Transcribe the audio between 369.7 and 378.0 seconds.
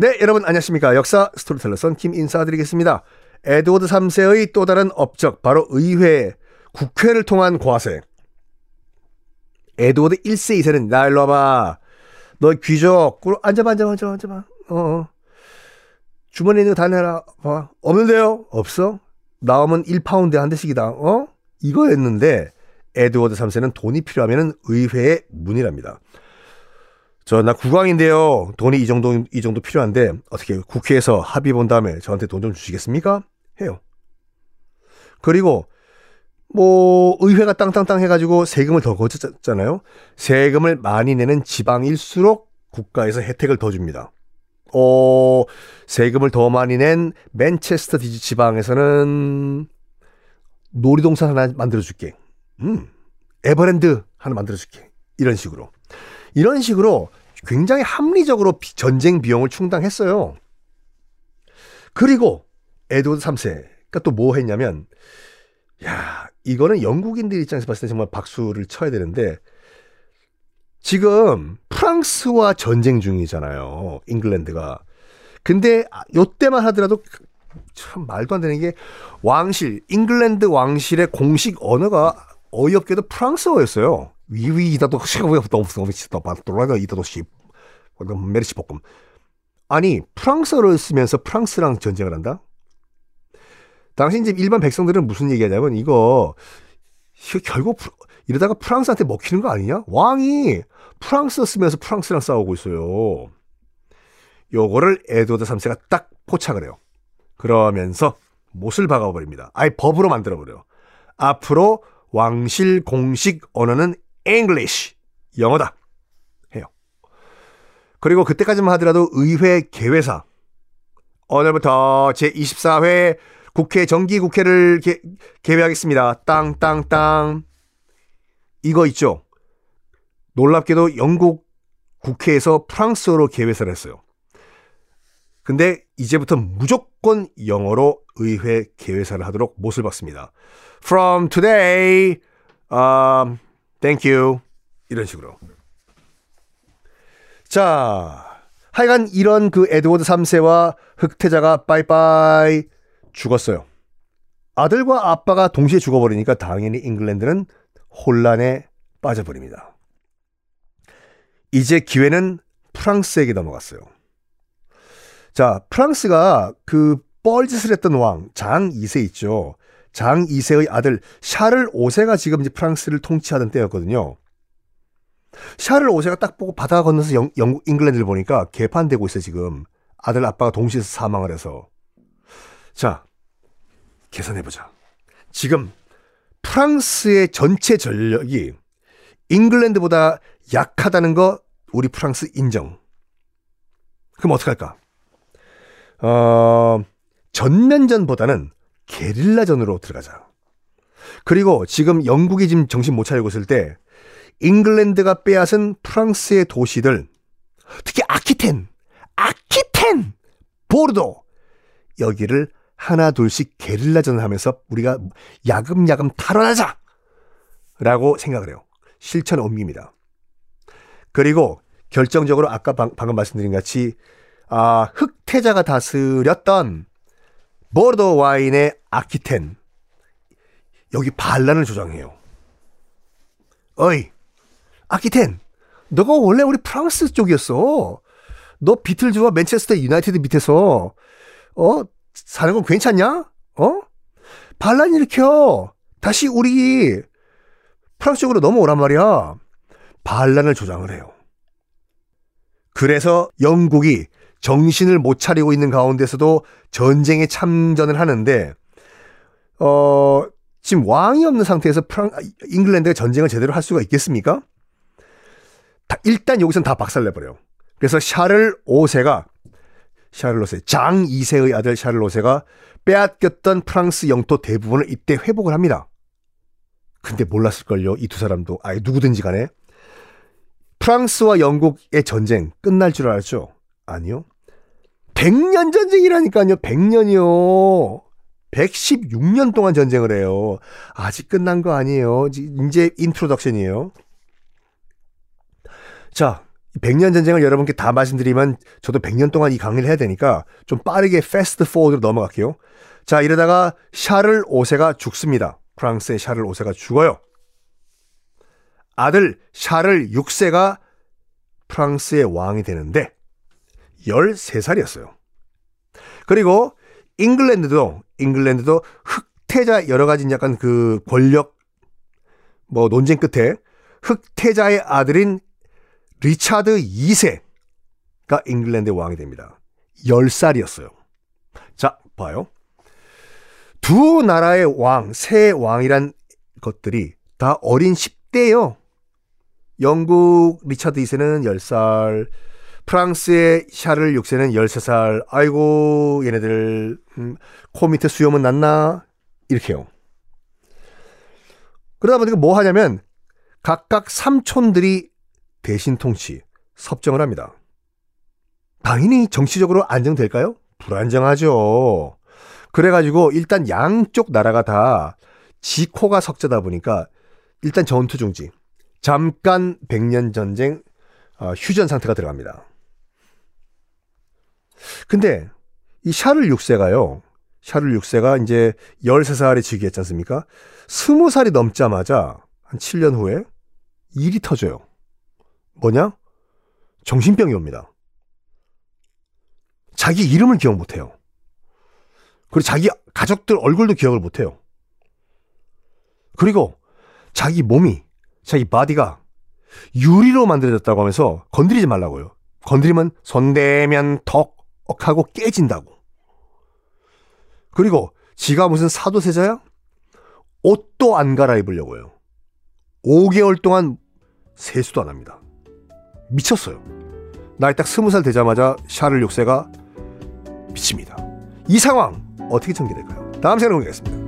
백년 전쟁 어, 휴전 상태가 들어갑니다. 근데 이 샤를 6세가요. 샤를